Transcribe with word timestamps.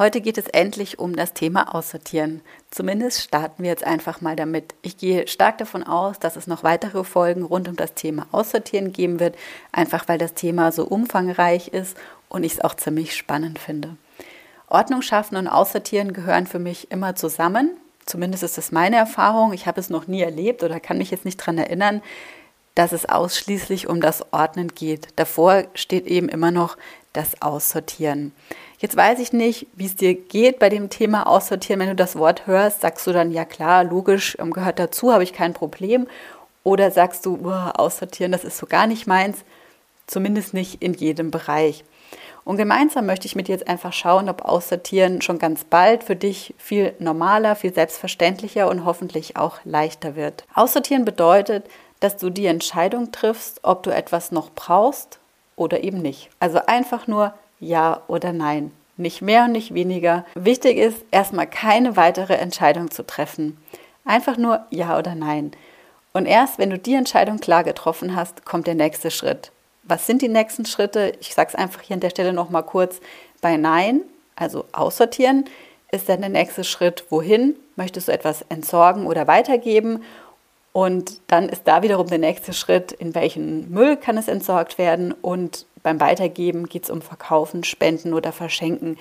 heute 0.00 0.22
geht 0.22 0.38
es 0.38 0.48
endlich 0.48 0.98
um 0.98 1.14
das 1.14 1.34
Thema 1.34 1.74
Aussortieren. 1.74 2.40
Zumindest 2.70 3.22
starten 3.22 3.62
wir 3.62 3.68
jetzt 3.68 3.84
einfach 3.84 4.22
mal 4.22 4.34
damit. 4.34 4.74
Ich 4.80 4.96
gehe 4.96 5.28
stark 5.28 5.58
davon 5.58 5.82
aus, 5.82 6.18
dass 6.18 6.36
es 6.36 6.46
noch 6.46 6.62
weitere 6.62 7.04
Folgen 7.04 7.42
rund 7.42 7.68
um 7.68 7.76
das 7.76 7.92
Thema 7.92 8.26
Aussortieren 8.32 8.94
geben 8.94 9.20
wird, 9.20 9.36
einfach 9.72 10.08
weil 10.08 10.16
das 10.16 10.32
Thema 10.32 10.72
so 10.72 10.86
umfangreich 10.86 11.68
ist 11.68 11.98
und 12.30 12.44
ich 12.44 12.54
es 12.54 12.60
auch 12.62 12.74
ziemlich 12.74 13.14
spannend 13.14 13.58
finde. 13.58 13.94
Ordnung 14.68 15.02
schaffen 15.02 15.36
und 15.36 15.48
Aussortieren 15.48 16.14
gehören 16.14 16.46
für 16.46 16.58
mich 16.58 16.90
immer 16.90 17.14
zusammen. 17.14 17.70
Zumindest 18.06 18.42
ist 18.42 18.56
das 18.56 18.72
meine 18.72 18.96
Erfahrung. 18.96 19.52
Ich 19.52 19.66
habe 19.66 19.80
es 19.80 19.90
noch 19.90 20.06
nie 20.06 20.22
erlebt 20.22 20.62
oder 20.62 20.80
kann 20.80 20.96
mich 20.96 21.10
jetzt 21.10 21.26
nicht 21.26 21.38
daran 21.40 21.58
erinnern, 21.58 22.00
dass 22.74 22.92
es 22.92 23.06
ausschließlich 23.06 23.88
um 23.88 24.00
das 24.00 24.32
Ordnen 24.32 24.68
geht. 24.68 25.08
Davor 25.16 25.64
steht 25.74 26.06
eben 26.06 26.30
immer 26.30 26.50
noch 26.50 26.78
das 27.12 27.40
Aussortieren. 27.42 28.32
Jetzt 28.78 28.96
weiß 28.96 29.18
ich 29.18 29.32
nicht, 29.32 29.66
wie 29.74 29.86
es 29.86 29.96
dir 29.96 30.14
geht 30.14 30.58
bei 30.58 30.68
dem 30.68 30.90
Thema 30.90 31.26
Aussortieren. 31.26 31.80
Wenn 31.80 31.88
du 31.88 31.96
das 31.96 32.16
Wort 32.16 32.46
hörst, 32.46 32.80
sagst 32.80 33.06
du 33.06 33.12
dann, 33.12 33.32
ja 33.32 33.44
klar, 33.44 33.84
logisch, 33.84 34.36
ähm, 34.40 34.52
gehört 34.52 34.78
dazu, 34.78 35.12
habe 35.12 35.24
ich 35.24 35.32
kein 35.32 35.52
Problem. 35.52 36.06
Oder 36.62 36.90
sagst 36.90 37.26
du, 37.26 37.38
oh, 37.42 37.50
Aussortieren, 37.50 38.32
das 38.32 38.44
ist 38.44 38.58
so 38.58 38.66
gar 38.66 38.86
nicht 38.86 39.06
meins. 39.06 39.44
Zumindest 40.06 40.54
nicht 40.54 40.82
in 40.82 40.94
jedem 40.94 41.30
Bereich. 41.30 41.84
Und 42.44 42.56
gemeinsam 42.56 43.06
möchte 43.06 43.26
ich 43.26 43.36
mit 43.36 43.48
dir 43.48 43.52
jetzt 43.52 43.68
einfach 43.68 43.92
schauen, 43.92 44.28
ob 44.28 44.42
Aussortieren 44.44 45.20
schon 45.20 45.38
ganz 45.38 45.64
bald 45.64 46.02
für 46.04 46.16
dich 46.16 46.54
viel 46.58 46.94
normaler, 46.98 47.54
viel 47.54 47.72
selbstverständlicher 47.72 48.68
und 48.68 48.84
hoffentlich 48.84 49.36
auch 49.36 49.58
leichter 49.64 50.16
wird. 50.16 50.44
Aussortieren 50.54 51.04
bedeutet, 51.04 51.64
dass 52.00 52.16
du 52.16 52.30
die 52.30 52.46
Entscheidung 52.46 53.12
triffst, 53.12 53.60
ob 53.62 53.82
du 53.82 53.90
etwas 53.90 54.32
noch 54.32 54.50
brauchst 54.54 55.19
oder 55.60 55.84
eben 55.84 56.00
nicht. 56.00 56.30
Also 56.40 56.60
einfach 56.66 57.06
nur 57.06 57.34
ja 57.60 58.00
oder 58.08 58.32
nein. 58.32 58.72
Nicht 58.96 59.22
mehr 59.22 59.44
und 59.44 59.52
nicht 59.52 59.74
weniger. 59.74 60.24
Wichtig 60.34 60.76
ist, 60.76 61.04
erstmal 61.10 61.46
keine 61.46 61.96
weitere 61.96 62.34
Entscheidung 62.34 62.90
zu 62.90 63.06
treffen. 63.06 63.56
Einfach 64.04 64.36
nur 64.36 64.64
Ja 64.70 64.98
oder 64.98 65.14
Nein. 65.14 65.52
Und 66.12 66.26
erst 66.26 66.58
wenn 66.58 66.70
du 66.70 66.78
die 66.78 66.94
Entscheidung 66.94 67.38
klar 67.38 67.64
getroffen 67.64 68.16
hast, 68.16 68.44
kommt 68.44 68.66
der 68.66 68.74
nächste 68.74 69.10
Schritt. 69.10 69.52
Was 69.84 70.06
sind 70.06 70.20
die 70.20 70.28
nächsten 70.28 70.66
Schritte? 70.66 71.12
Ich 71.20 71.34
sage 71.34 71.50
es 71.50 71.54
einfach 71.54 71.82
hier 71.82 71.94
an 71.94 72.00
der 72.00 72.10
Stelle 72.10 72.32
nochmal 72.32 72.64
kurz. 72.64 73.00
Bei 73.40 73.56
Nein, 73.56 74.02
also 74.36 74.64
aussortieren, 74.72 75.44
ist 75.92 76.08
dann 76.08 76.20
der 76.20 76.28
nächste 76.28 76.64
Schritt, 76.64 77.04
wohin? 77.10 77.56
Möchtest 77.76 78.08
du 78.08 78.12
etwas 78.12 78.42
entsorgen 78.48 79.06
oder 79.06 79.26
weitergeben? 79.26 80.02
Und 80.72 81.20
dann 81.26 81.48
ist 81.48 81.62
da 81.64 81.82
wiederum 81.82 82.06
der 82.06 82.18
nächste 82.18 82.52
Schritt, 82.52 82.92
in 82.92 83.14
welchen 83.14 83.72
Müll 83.72 83.96
kann 83.96 84.16
es 84.16 84.28
entsorgt 84.28 84.78
werden 84.78 85.12
und 85.12 85.66
beim 85.82 86.00
Weitergeben 86.00 86.68
geht 86.68 86.84
es 86.84 86.90
um 86.90 87.02
Verkaufen, 87.02 87.64
Spenden 87.64 88.14
oder 88.14 88.32
Verschenken. 88.32 88.98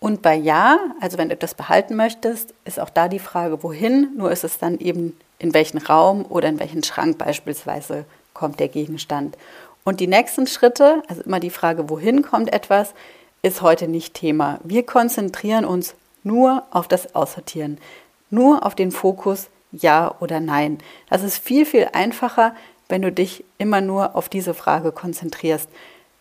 Und 0.00 0.22
bei 0.22 0.34
Ja, 0.34 0.78
also 1.00 1.18
wenn 1.18 1.28
du 1.28 1.34
etwas 1.34 1.54
behalten 1.54 1.94
möchtest, 1.94 2.54
ist 2.64 2.80
auch 2.80 2.90
da 2.90 3.08
die 3.08 3.18
Frage, 3.18 3.62
wohin, 3.62 4.08
nur 4.16 4.30
ist 4.32 4.44
es 4.44 4.58
dann 4.58 4.78
eben 4.78 5.16
in 5.38 5.54
welchen 5.54 5.78
Raum 5.78 6.26
oder 6.28 6.48
in 6.48 6.58
welchen 6.58 6.82
Schrank 6.82 7.18
beispielsweise 7.18 8.04
kommt 8.34 8.60
der 8.60 8.68
Gegenstand. 8.68 9.36
Und 9.84 10.00
die 10.00 10.06
nächsten 10.06 10.46
Schritte, 10.46 11.02
also 11.08 11.22
immer 11.22 11.40
die 11.40 11.50
Frage, 11.50 11.88
wohin 11.88 12.22
kommt 12.22 12.52
etwas, 12.52 12.92
ist 13.42 13.62
heute 13.62 13.88
nicht 13.88 14.14
Thema. 14.14 14.58
Wir 14.64 14.84
konzentrieren 14.84 15.64
uns 15.64 15.94
nur 16.24 16.64
auf 16.70 16.88
das 16.88 17.14
Aussortieren, 17.14 17.78
nur 18.30 18.66
auf 18.66 18.74
den 18.74 18.92
Fokus 18.92 19.48
Ja 19.72 20.14
oder 20.20 20.40
Nein. 20.40 20.78
Das 21.08 21.22
ist 21.22 21.38
viel, 21.38 21.66
viel 21.66 21.88
einfacher, 21.92 22.54
wenn 22.88 23.02
du 23.02 23.12
dich 23.12 23.44
immer 23.58 23.80
nur 23.80 24.16
auf 24.16 24.28
diese 24.28 24.54
Frage 24.54 24.92
konzentrierst. 24.92 25.68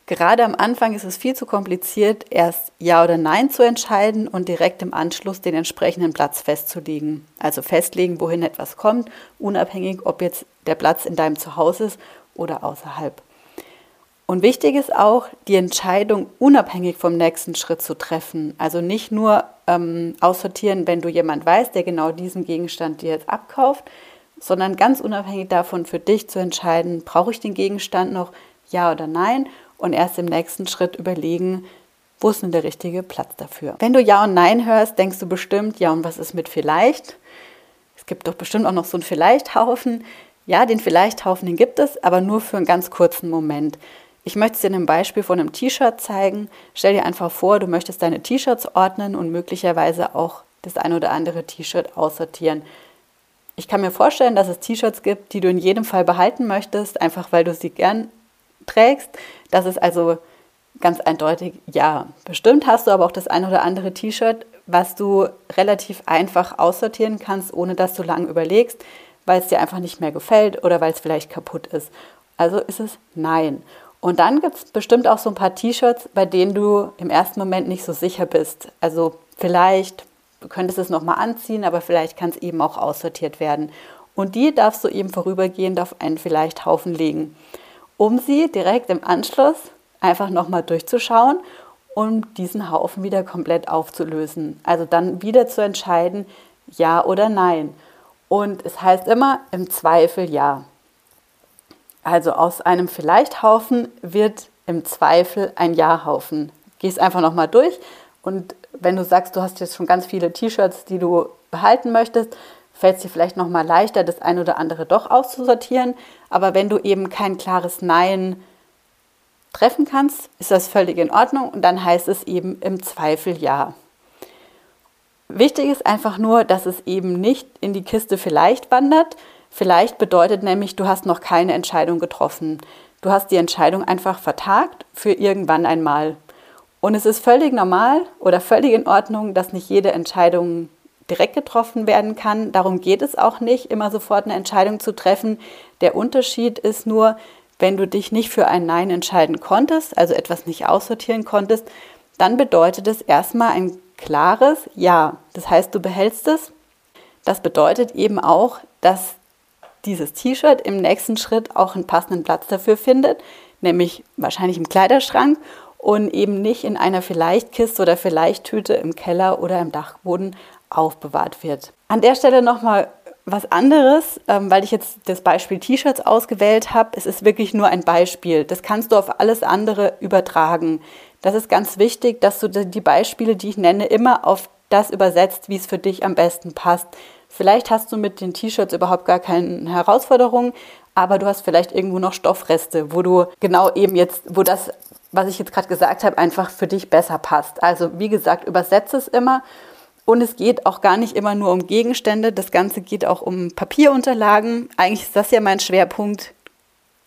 Gerade 0.05 0.43
am 0.43 0.55
Anfang 0.55 0.95
ist 0.95 1.03
es 1.03 1.17
viel 1.17 1.35
zu 1.35 1.45
kompliziert, 1.45 2.25
erst 2.31 2.71
Ja 2.79 3.03
oder 3.03 3.17
Nein 3.17 3.51
zu 3.51 3.61
entscheiden 3.61 4.27
und 4.27 4.49
direkt 4.49 4.81
im 4.81 4.91
Anschluss 4.91 5.39
den 5.41 5.53
entsprechenden 5.53 6.13
Platz 6.13 6.41
festzulegen. 6.41 7.27
Also 7.37 7.61
festlegen, 7.61 8.19
wohin 8.19 8.41
etwas 8.41 8.75
kommt, 8.75 9.09
unabhängig, 9.37 10.05
ob 10.05 10.23
jetzt 10.23 10.45
der 10.65 10.73
Platz 10.73 11.05
in 11.05 11.15
deinem 11.15 11.37
Zuhause 11.37 11.85
ist 11.85 11.99
oder 12.33 12.63
außerhalb. 12.63 13.21
Und 14.25 14.41
wichtig 14.41 14.75
ist 14.75 14.95
auch, 14.95 15.27
die 15.47 15.55
Entscheidung 15.55 16.27
unabhängig 16.39 16.97
vom 16.97 17.15
nächsten 17.15 17.53
Schritt 17.53 17.81
zu 17.81 17.95
treffen. 17.95 18.55
Also 18.57 18.81
nicht 18.81 19.11
nur 19.11 19.43
ähm, 19.69 20.15
aussortieren, 20.19 20.87
wenn 20.87 21.01
du 21.01 21.09
jemand 21.09 21.45
weißt, 21.45 21.75
der 21.75 21.83
genau 21.83 22.11
diesen 22.11 22.43
Gegenstand 22.43 23.01
dir 23.03 23.11
jetzt 23.11 23.29
abkauft, 23.29 23.85
sondern 24.39 24.75
ganz 24.75 24.99
unabhängig 24.99 25.49
davon 25.49 25.85
für 25.85 25.99
dich 25.99 26.27
zu 26.29 26.39
entscheiden, 26.39 27.03
brauche 27.03 27.31
ich 27.31 27.39
den 27.39 27.53
Gegenstand 27.53 28.11
noch, 28.11 28.31
ja 28.71 28.91
oder 28.91 29.07
nein 29.07 29.47
und 29.77 29.93
erst 29.93 30.17
im 30.17 30.25
nächsten 30.25 30.67
Schritt 30.67 30.95
überlegen, 30.95 31.65
wo 32.19 32.29
ist 32.29 32.41
denn 32.41 32.51
der 32.51 32.63
richtige 32.63 33.03
Platz 33.03 33.35
dafür. 33.37 33.75
Wenn 33.79 33.93
du 33.93 34.01
Ja 34.01 34.25
und 34.25 34.33
Nein 34.33 34.65
hörst, 34.65 34.99
denkst 34.99 35.19
du 35.19 35.25
bestimmt, 35.25 35.79
ja 35.79 35.91
und 35.91 36.03
was 36.03 36.17
ist 36.17 36.33
mit 36.33 36.49
vielleicht? 36.49 37.17
Es 37.95 38.05
gibt 38.05 38.27
doch 38.27 38.33
bestimmt 38.35 38.65
auch 38.65 38.73
noch 38.73 38.85
so 38.85 38.97
einen 38.97 39.03
Vielleicht-Haufen. 39.03 40.03
Ja, 40.45 40.65
den 40.65 40.79
Vielleicht-Haufen, 40.79 41.45
den 41.45 41.55
gibt 41.55 41.79
es, 41.79 42.03
aber 42.03 42.21
nur 42.21 42.41
für 42.41 42.57
einen 42.57 42.65
ganz 42.65 42.89
kurzen 42.89 43.29
Moment. 43.29 43.77
Ich 44.23 44.35
möchte 44.35 44.55
es 44.55 44.61
dir 44.61 44.67
in 44.67 44.75
einem 44.75 44.85
Beispiel 44.85 45.23
von 45.23 45.39
einem 45.39 45.51
T-Shirt 45.51 46.01
zeigen. 46.01 46.49
Stell 46.73 46.93
dir 46.93 47.05
einfach 47.05 47.31
vor, 47.31 47.59
du 47.59 47.67
möchtest 47.67 48.01
deine 48.01 48.21
T-Shirts 48.21 48.75
ordnen 48.75 49.15
und 49.15 49.31
möglicherweise 49.31 50.15
auch 50.15 50.43
das 50.61 50.77
ein 50.77 50.93
oder 50.93 51.11
andere 51.11 51.43
T-Shirt 51.45 51.97
aussortieren. 51.97 52.63
Ich 53.55 53.67
kann 53.67 53.81
mir 53.81 53.91
vorstellen, 53.91 54.35
dass 54.35 54.47
es 54.47 54.59
T-Shirts 54.59 55.03
gibt, 55.03 55.33
die 55.33 55.41
du 55.41 55.49
in 55.49 55.57
jedem 55.57 55.83
Fall 55.83 56.03
behalten 56.03 56.47
möchtest, 56.47 57.01
einfach 57.01 57.31
weil 57.31 57.43
du 57.43 57.53
sie 57.53 57.69
gern 57.69 58.09
trägst. 58.65 59.09
Das 59.51 59.65
ist 59.65 59.81
also 59.81 60.17
ganz 60.79 60.99
eindeutig 60.99 61.53
ja. 61.65 62.07
Bestimmt 62.25 62.67
hast 62.67 62.87
du 62.87 62.91
aber 62.91 63.05
auch 63.05 63.11
das 63.11 63.27
ein 63.27 63.45
oder 63.45 63.63
andere 63.63 63.93
T-Shirt, 63.93 64.45
was 64.65 64.95
du 64.95 65.27
relativ 65.57 66.03
einfach 66.05 66.59
aussortieren 66.59 67.19
kannst, 67.19 67.53
ohne 67.53 67.75
dass 67.75 67.95
du 67.95 68.03
lange 68.03 68.27
überlegst, 68.27 68.83
weil 69.25 69.41
es 69.41 69.47
dir 69.47 69.59
einfach 69.59 69.79
nicht 69.79 69.99
mehr 69.99 70.11
gefällt 70.11 70.63
oder 70.63 70.79
weil 70.79 70.93
es 70.93 70.99
vielleicht 70.99 71.29
kaputt 71.29 71.67
ist. 71.67 71.91
Also 72.37 72.59
ist 72.59 72.79
es 72.79 72.97
nein. 73.15 73.63
Und 74.01 74.19
dann 74.19 74.39
gibt 74.39 74.55
es 74.55 74.65
bestimmt 74.65 75.07
auch 75.07 75.17
so 75.17 75.29
ein 75.29 75.35
paar 75.35 75.55
T-Shirts, 75.55 76.09
bei 76.13 76.25
denen 76.25 76.53
du 76.53 76.89
im 76.97 77.09
ersten 77.09 77.39
Moment 77.39 77.67
nicht 77.67 77.83
so 77.83 77.93
sicher 77.93 78.25
bist. 78.25 78.69
Also 78.79 79.15
vielleicht, 79.37 80.05
du 80.39 80.47
könntest 80.47 80.77
es 80.77 80.89
nochmal 80.89 81.19
anziehen, 81.19 81.65
aber 81.65 81.81
vielleicht 81.81 82.17
kann 82.17 82.29
es 82.29 82.37
eben 82.37 82.61
auch 82.61 82.77
aussortiert 82.77 83.39
werden. 83.39 83.71
Und 84.15 84.35
die 84.35 84.55
darfst 84.55 84.83
du 84.83 84.87
eben 84.87 85.09
vorübergehend 85.09 85.79
auf 85.79 85.99
einen 85.99 86.17
vielleicht 86.17 86.65
Haufen 86.65 86.93
legen 86.93 87.35
um 87.99 88.17
sie 88.17 88.49
direkt 88.49 88.89
im 88.89 89.03
Anschluss 89.03 89.57
einfach 89.99 90.29
nochmal 90.29 90.63
durchzuschauen, 90.63 91.41
um 91.93 92.33
diesen 92.35 92.71
Haufen 92.71 93.03
wieder 93.03 93.23
komplett 93.23 93.67
aufzulösen. 93.67 94.57
Also 94.63 94.85
dann 94.85 95.21
wieder 95.21 95.47
zu 95.47 95.61
entscheiden, 95.61 96.25
ja 96.67 97.03
oder 97.03 97.27
nein. 97.27 97.73
Und 98.29 98.65
es 98.65 98.81
heißt 98.81 99.05
immer 99.07 99.41
im 99.51 99.69
Zweifel 99.69 100.29
ja. 100.29 100.63
Also 102.03 102.31
aus 102.31 102.61
einem 102.61 102.87
Vielleicht-Haufen 102.87 103.89
wird 104.01 104.49
im 104.65 104.85
Zweifel 104.85 105.51
ein 105.55 105.73
Ja-Haufen. 105.73 106.51
Gehst 106.79 106.99
einfach 106.99 107.21
nochmal 107.21 107.47
durch 107.47 107.79
und 108.21 108.55
wenn 108.73 108.95
du 108.95 109.03
sagst, 109.03 109.35
du 109.35 109.41
hast 109.41 109.59
jetzt 109.59 109.75
schon 109.75 109.85
ganz 109.85 110.05
viele 110.05 110.31
T-Shirts, 110.31 110.85
die 110.85 110.99
du 110.99 111.27
behalten 111.51 111.91
möchtest, 111.91 112.35
fällt 112.73 112.97
es 112.97 113.01
dir 113.01 113.09
vielleicht 113.09 113.35
noch 113.35 113.49
mal 113.49 113.65
leichter, 113.65 114.03
das 114.03 114.21
ein 114.21 114.39
oder 114.39 114.57
andere 114.57 114.85
doch 114.85 115.09
auszusortieren. 115.09 115.95
Aber 116.29 116.53
wenn 116.53 116.69
du 116.69 116.77
eben 116.77 117.09
kein 117.09 117.37
klares 117.37 117.81
Nein 117.81 118.41
treffen 119.51 119.85
kannst, 119.85 120.29
ist 120.39 120.51
das 120.51 120.67
völlig 120.67 120.97
in 120.97 121.11
Ordnung 121.11 121.49
und 121.49 121.61
dann 121.61 121.83
heißt 121.83 122.07
es 122.07 122.23
eben 122.23 122.61
im 122.61 122.81
Zweifel 122.81 123.37
Ja. 123.37 123.73
Wichtig 125.27 125.69
ist 125.69 125.85
einfach 125.85 126.17
nur, 126.17 126.43
dass 126.43 126.65
es 126.65 126.81
eben 126.85 127.21
nicht 127.21 127.47
in 127.61 127.73
die 127.73 127.83
Kiste 127.83 128.17
vielleicht 128.17 128.71
wandert. 128.71 129.15
Vielleicht 129.49 129.97
bedeutet 129.97 130.43
nämlich, 130.43 130.75
du 130.75 130.87
hast 130.87 131.05
noch 131.05 131.21
keine 131.21 131.53
Entscheidung 131.53 131.99
getroffen. 131.99 132.59
Du 133.01 133.11
hast 133.11 133.31
die 133.31 133.37
Entscheidung 133.37 133.83
einfach 133.83 134.19
vertagt 134.19 134.85
für 134.93 135.11
irgendwann 135.11 135.65
einmal. 135.65 136.17
Und 136.81 136.95
es 136.95 137.05
ist 137.05 137.23
völlig 137.23 137.53
normal 137.53 138.01
oder 138.19 138.39
völlig 138.39 138.73
in 138.73 138.87
Ordnung, 138.87 139.33
dass 139.33 139.53
nicht 139.53 139.69
jede 139.69 139.91
Entscheidung 139.91 140.69
direkt 141.09 141.35
getroffen 141.35 141.87
werden 141.87 142.15
kann. 142.15 142.51
Darum 142.51 142.81
geht 142.81 143.01
es 143.01 143.17
auch 143.17 143.39
nicht, 143.39 143.71
immer 143.71 143.91
sofort 143.91 144.25
eine 144.25 144.35
Entscheidung 144.35 144.79
zu 144.79 144.95
treffen. 144.95 145.39
Der 145.81 145.95
Unterschied 145.95 146.59
ist 146.59 146.85
nur, 146.85 147.17
wenn 147.57 147.77
du 147.77 147.87
dich 147.87 148.11
nicht 148.11 148.29
für 148.29 148.47
ein 148.47 148.65
Nein 148.65 148.89
entscheiden 148.89 149.39
konntest, 149.39 149.97
also 149.97 150.13
etwas 150.13 150.45
nicht 150.45 150.67
aussortieren 150.67 151.25
konntest, 151.25 151.67
dann 152.17 152.37
bedeutet 152.37 152.87
es 152.87 153.01
erstmal 153.01 153.51
ein 153.51 153.77
klares 153.97 154.69
Ja. 154.75 155.17
Das 155.33 155.49
heißt, 155.49 155.73
du 155.75 155.79
behältst 155.79 156.27
es. 156.27 156.51
Das 157.25 157.41
bedeutet 157.41 157.95
eben 157.95 158.19
auch, 158.19 158.59
dass 158.81 159.15
dieses 159.85 160.13
T-Shirt 160.13 160.61
im 160.61 160.77
nächsten 160.77 161.17
Schritt 161.17 161.55
auch 161.55 161.75
einen 161.75 161.87
passenden 161.87 162.23
Platz 162.23 162.47
dafür 162.47 162.77
findet, 162.77 163.21
nämlich 163.61 164.03
wahrscheinlich 164.17 164.57
im 164.57 164.69
Kleiderschrank 164.69 165.37
und 165.77 166.13
eben 166.13 166.41
nicht 166.41 166.63
in 166.63 166.77
einer 166.77 167.01
Vielleicht-Kiste 167.01 167.81
oder 167.81 167.97
Vielleicht-Tüte 167.97 168.73
im 168.73 168.95
Keller 168.95 169.41
oder 169.41 169.59
im 169.59 169.71
Dachboden 169.71 170.35
aufbewahrt 170.69 171.43
wird. 171.43 171.73
An 171.87 172.01
der 172.01 172.15
Stelle 172.15 172.41
nochmal 172.41 172.89
was 173.25 173.51
anderes, 173.51 174.19
ähm, 174.27 174.49
weil 174.51 174.63
ich 174.63 174.71
jetzt 174.71 174.99
das 175.05 175.21
Beispiel 175.21 175.59
T-Shirts 175.59 176.01
ausgewählt 176.01 176.73
habe. 176.73 176.91
Es 176.93 177.05
ist 177.05 177.25
wirklich 177.25 177.53
nur 177.53 177.67
ein 177.67 177.81
Beispiel. 177.81 178.43
Das 178.43 178.61
kannst 178.61 178.91
du 178.91 178.97
auf 178.97 179.19
alles 179.19 179.43
andere 179.43 179.93
übertragen. 179.99 180.81
Das 181.21 181.35
ist 181.35 181.49
ganz 181.49 181.77
wichtig, 181.77 182.21
dass 182.21 182.39
du 182.39 182.47
die 182.47 182.81
Beispiele, 182.81 183.35
die 183.35 183.49
ich 183.49 183.57
nenne, 183.57 183.85
immer 183.85 184.25
auf 184.25 184.49
das 184.69 184.89
übersetzt, 184.89 185.49
wie 185.49 185.57
es 185.57 185.65
für 185.65 185.77
dich 185.79 186.03
am 186.03 186.15
besten 186.15 186.53
passt. 186.53 186.87
Vielleicht 187.29 187.69
hast 187.69 187.91
du 187.91 187.97
mit 187.97 188.21
den 188.21 188.33
T-Shirts 188.33 188.73
überhaupt 188.73 189.05
gar 189.05 189.19
keine 189.19 189.71
Herausforderungen, 189.71 190.51
aber 190.95 191.19
du 191.19 191.27
hast 191.27 191.41
vielleicht 191.41 191.71
irgendwo 191.71 191.99
noch 191.99 192.13
Stoffreste, 192.13 192.93
wo 192.93 193.01
du 193.01 193.25
genau 193.39 193.73
eben 193.75 193.95
jetzt, 193.95 194.23
wo 194.25 194.43
das, 194.43 194.71
was 195.11 195.27
ich 195.27 195.39
jetzt 195.39 195.53
gerade 195.53 195.67
gesagt 195.67 196.03
habe, 196.03 196.17
einfach 196.17 196.49
für 196.49 196.67
dich 196.67 196.89
besser 196.89 197.19
passt. 197.19 197.63
Also 197.63 197.99
wie 197.99 198.09
gesagt, 198.09 198.47
übersetze 198.47 198.97
es 198.97 199.07
immer. 199.07 199.43
Und 200.05 200.21
es 200.21 200.35
geht 200.35 200.65
auch 200.65 200.81
gar 200.81 200.97
nicht 200.97 201.15
immer 201.15 201.35
nur 201.35 201.51
um 201.51 201.67
Gegenstände, 201.67 202.33
das 202.33 202.49
Ganze 202.49 202.81
geht 202.81 203.05
auch 203.05 203.21
um 203.21 203.51
Papierunterlagen. 203.51 204.67
Eigentlich 204.75 205.03
ist 205.03 205.15
das 205.15 205.29
ja 205.29 205.39
mein 205.39 205.59
Schwerpunkt, 205.59 206.33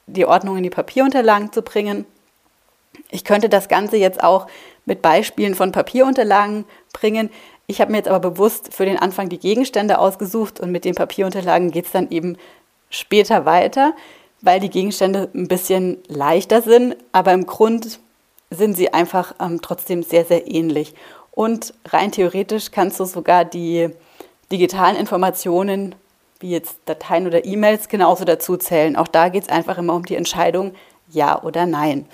die 0.07 0.25
Ordnung 0.25 0.57
in 0.57 0.63
die 0.63 0.71
Papierunterlagen 0.71 1.53
zu 1.53 1.63
bringen. 1.63 2.07
Ich 3.11 3.25
könnte 3.25 3.49
das 3.49 3.69
Ganze 3.69 3.97
jetzt 3.97 4.23
auch 4.23 4.47
mit 4.85 5.03
Beispielen 5.03 5.55
von 5.55 5.73
Papierunterlagen 5.73 6.65
bringen. 6.93 7.31
Ich 7.67 7.81
habe 7.81 7.91
mir 7.91 7.99
jetzt 7.99 8.09
aber 8.09 8.31
bewusst 8.31 8.75
für 8.75 8.85
den 8.85 8.99
Anfang 8.99 9.29
die 9.29 9.38
Gegenstände 9.38 9.99
ausgesucht 9.99 10.61
und 10.61 10.73
mit 10.73 10.85
den 10.85 10.94
Papierunterlagen 10.94 11.70
geht 11.70 11.87
es 11.87 11.93
dann 11.93 12.11
eben 12.11 12.37
später 12.91 13.44
weiter, 13.47 13.94
weil 14.41 14.61
die 14.61 14.70
Gegenstände 14.70 15.29
ein 15.35 15.49
bisschen 15.49 15.99
leichter 16.09 16.62
sind, 16.62 16.97
aber 17.12 17.32
im 17.32 17.47
Grund 17.47 18.00
sind 18.50 18.76
sie 18.76 18.93
einfach 18.93 19.35
ähm, 19.41 19.61
trotzdem 19.62 20.03
sehr, 20.03 20.25
sehr 20.25 20.47
ähnlich. 20.47 20.94
Und 21.31 21.73
rein 21.87 22.12
theoretisch 22.12 22.70
kannst 22.70 23.00
du 23.00 23.05
sogar 23.05 23.44
die 23.44 23.88
digitalen 24.50 24.97
Informationen, 24.97 25.94
wie 26.41 26.50
jetzt 26.50 26.76
Dateien 26.85 27.26
oder 27.26 27.44
E-Mails, 27.44 27.88
genauso 27.88 28.25
dazu 28.25 28.56
zählen. 28.56 28.97
Auch 28.97 29.09
da 29.09 29.29
geht 29.29 29.44
es 29.44 29.49
einfach 29.49 29.79
immer 29.79 29.94
um 29.94 30.05
die 30.05 30.17
Entscheidung 30.17 30.75
ja 31.09 31.43
oder 31.43 31.64
nein. 31.64 32.06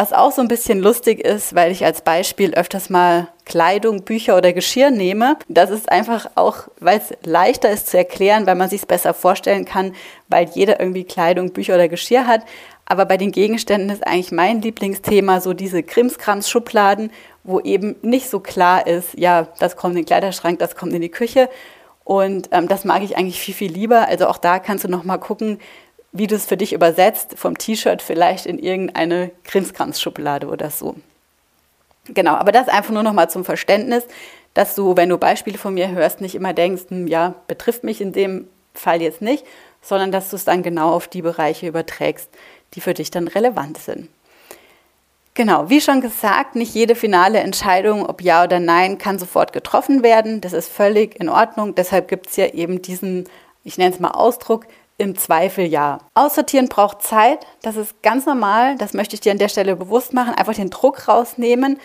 Was 0.00 0.14
auch 0.14 0.32
so 0.32 0.40
ein 0.40 0.48
bisschen 0.48 0.80
lustig 0.80 1.20
ist, 1.20 1.54
weil 1.54 1.70
ich 1.70 1.84
als 1.84 2.00
Beispiel 2.00 2.54
öfters 2.54 2.88
mal 2.88 3.28
Kleidung, 3.44 4.02
Bücher 4.02 4.34
oder 4.34 4.54
Geschirr 4.54 4.90
nehme. 4.90 5.36
Das 5.48 5.68
ist 5.68 5.92
einfach 5.92 6.30
auch, 6.36 6.68
weil 6.78 7.00
es 7.00 7.12
leichter 7.22 7.68
ist 7.68 7.88
zu 7.88 7.98
erklären, 7.98 8.46
weil 8.46 8.54
man 8.54 8.70
sich 8.70 8.80
es 8.80 8.86
besser 8.86 9.12
vorstellen 9.12 9.66
kann, 9.66 9.94
weil 10.28 10.48
jeder 10.54 10.80
irgendwie 10.80 11.04
Kleidung, 11.04 11.52
Bücher 11.52 11.74
oder 11.74 11.88
Geschirr 11.88 12.26
hat. 12.26 12.46
Aber 12.86 13.04
bei 13.04 13.18
den 13.18 13.30
Gegenständen 13.30 13.90
ist 13.90 14.06
eigentlich 14.06 14.32
mein 14.32 14.62
Lieblingsthema 14.62 15.42
so 15.42 15.52
diese 15.52 15.82
Krimskrams-Schubladen, 15.82 17.12
wo 17.44 17.60
eben 17.60 17.96
nicht 18.00 18.30
so 18.30 18.40
klar 18.40 18.86
ist, 18.86 19.18
ja, 19.18 19.48
das 19.58 19.76
kommt 19.76 19.96
in 19.96 20.00
den 20.00 20.06
Kleiderschrank, 20.06 20.60
das 20.60 20.76
kommt 20.76 20.94
in 20.94 21.02
die 21.02 21.10
Küche. 21.10 21.50
Und 22.04 22.48
ähm, 22.52 22.68
das 22.68 22.86
mag 22.86 23.02
ich 23.02 23.18
eigentlich 23.18 23.38
viel, 23.38 23.54
viel 23.54 23.70
lieber. 23.70 24.08
Also 24.08 24.28
auch 24.28 24.38
da 24.38 24.60
kannst 24.60 24.84
du 24.84 24.88
noch 24.88 25.04
mal 25.04 25.18
gucken, 25.18 25.58
wie 26.12 26.26
du 26.26 26.34
es 26.34 26.46
für 26.46 26.56
dich 26.56 26.72
übersetzt, 26.72 27.34
vom 27.36 27.56
T-Shirt 27.56 28.02
vielleicht 28.02 28.46
in 28.46 28.58
irgendeine 28.58 29.30
Krimskranzschublade 29.44 30.48
oder 30.48 30.70
so. 30.70 30.96
Genau, 32.06 32.34
aber 32.34 32.52
das 32.52 32.68
einfach 32.68 32.92
nur 32.92 33.02
noch 33.02 33.12
mal 33.12 33.28
zum 33.28 33.44
Verständnis, 33.44 34.04
dass 34.54 34.74
du, 34.74 34.96
wenn 34.96 35.08
du 35.08 35.18
Beispiele 35.18 35.58
von 35.58 35.74
mir 35.74 35.90
hörst, 35.90 36.20
nicht 36.20 36.34
immer 36.34 36.52
denkst, 36.52 36.84
hm, 36.88 37.06
ja, 37.06 37.34
betrifft 37.46 37.84
mich 37.84 38.00
in 38.00 38.12
dem 38.12 38.48
Fall 38.74 39.00
jetzt 39.00 39.22
nicht, 39.22 39.44
sondern 39.82 40.10
dass 40.10 40.30
du 40.30 40.36
es 40.36 40.44
dann 40.44 40.62
genau 40.62 40.92
auf 40.92 41.08
die 41.08 41.22
Bereiche 41.22 41.68
überträgst, 41.68 42.28
die 42.74 42.80
für 42.80 42.94
dich 42.94 43.10
dann 43.10 43.28
relevant 43.28 43.78
sind. 43.78 44.08
Genau, 45.34 45.70
wie 45.70 45.80
schon 45.80 46.00
gesagt, 46.00 46.56
nicht 46.56 46.74
jede 46.74 46.94
finale 46.94 47.38
Entscheidung, 47.38 48.04
ob 48.04 48.20
ja 48.20 48.44
oder 48.44 48.58
nein, 48.58 48.98
kann 48.98 49.18
sofort 49.18 49.52
getroffen 49.52 50.02
werden. 50.02 50.40
Das 50.40 50.52
ist 50.52 50.70
völlig 50.70 51.18
in 51.20 51.28
Ordnung. 51.28 51.74
Deshalb 51.74 52.08
gibt 52.08 52.28
es 52.28 52.36
ja 52.36 52.46
eben 52.48 52.82
diesen, 52.82 53.28
ich 53.62 53.78
nenne 53.78 53.94
es 53.94 54.00
mal 54.00 54.10
Ausdruck, 54.10 54.66
im 55.00 55.16
Zweifel 55.16 55.64
ja. 55.64 55.98
Aussortieren 56.14 56.68
braucht 56.68 57.02
Zeit, 57.02 57.46
das 57.62 57.76
ist 57.76 58.02
ganz 58.02 58.26
normal, 58.26 58.76
das 58.76 58.92
möchte 58.92 59.14
ich 59.14 59.20
dir 59.20 59.32
an 59.32 59.38
der 59.38 59.48
Stelle 59.48 59.74
bewusst 59.74 60.12
machen, 60.12 60.34
einfach 60.34 60.54
den 60.54 60.68
Druck 60.68 61.08
rausnehmen. 61.08 61.80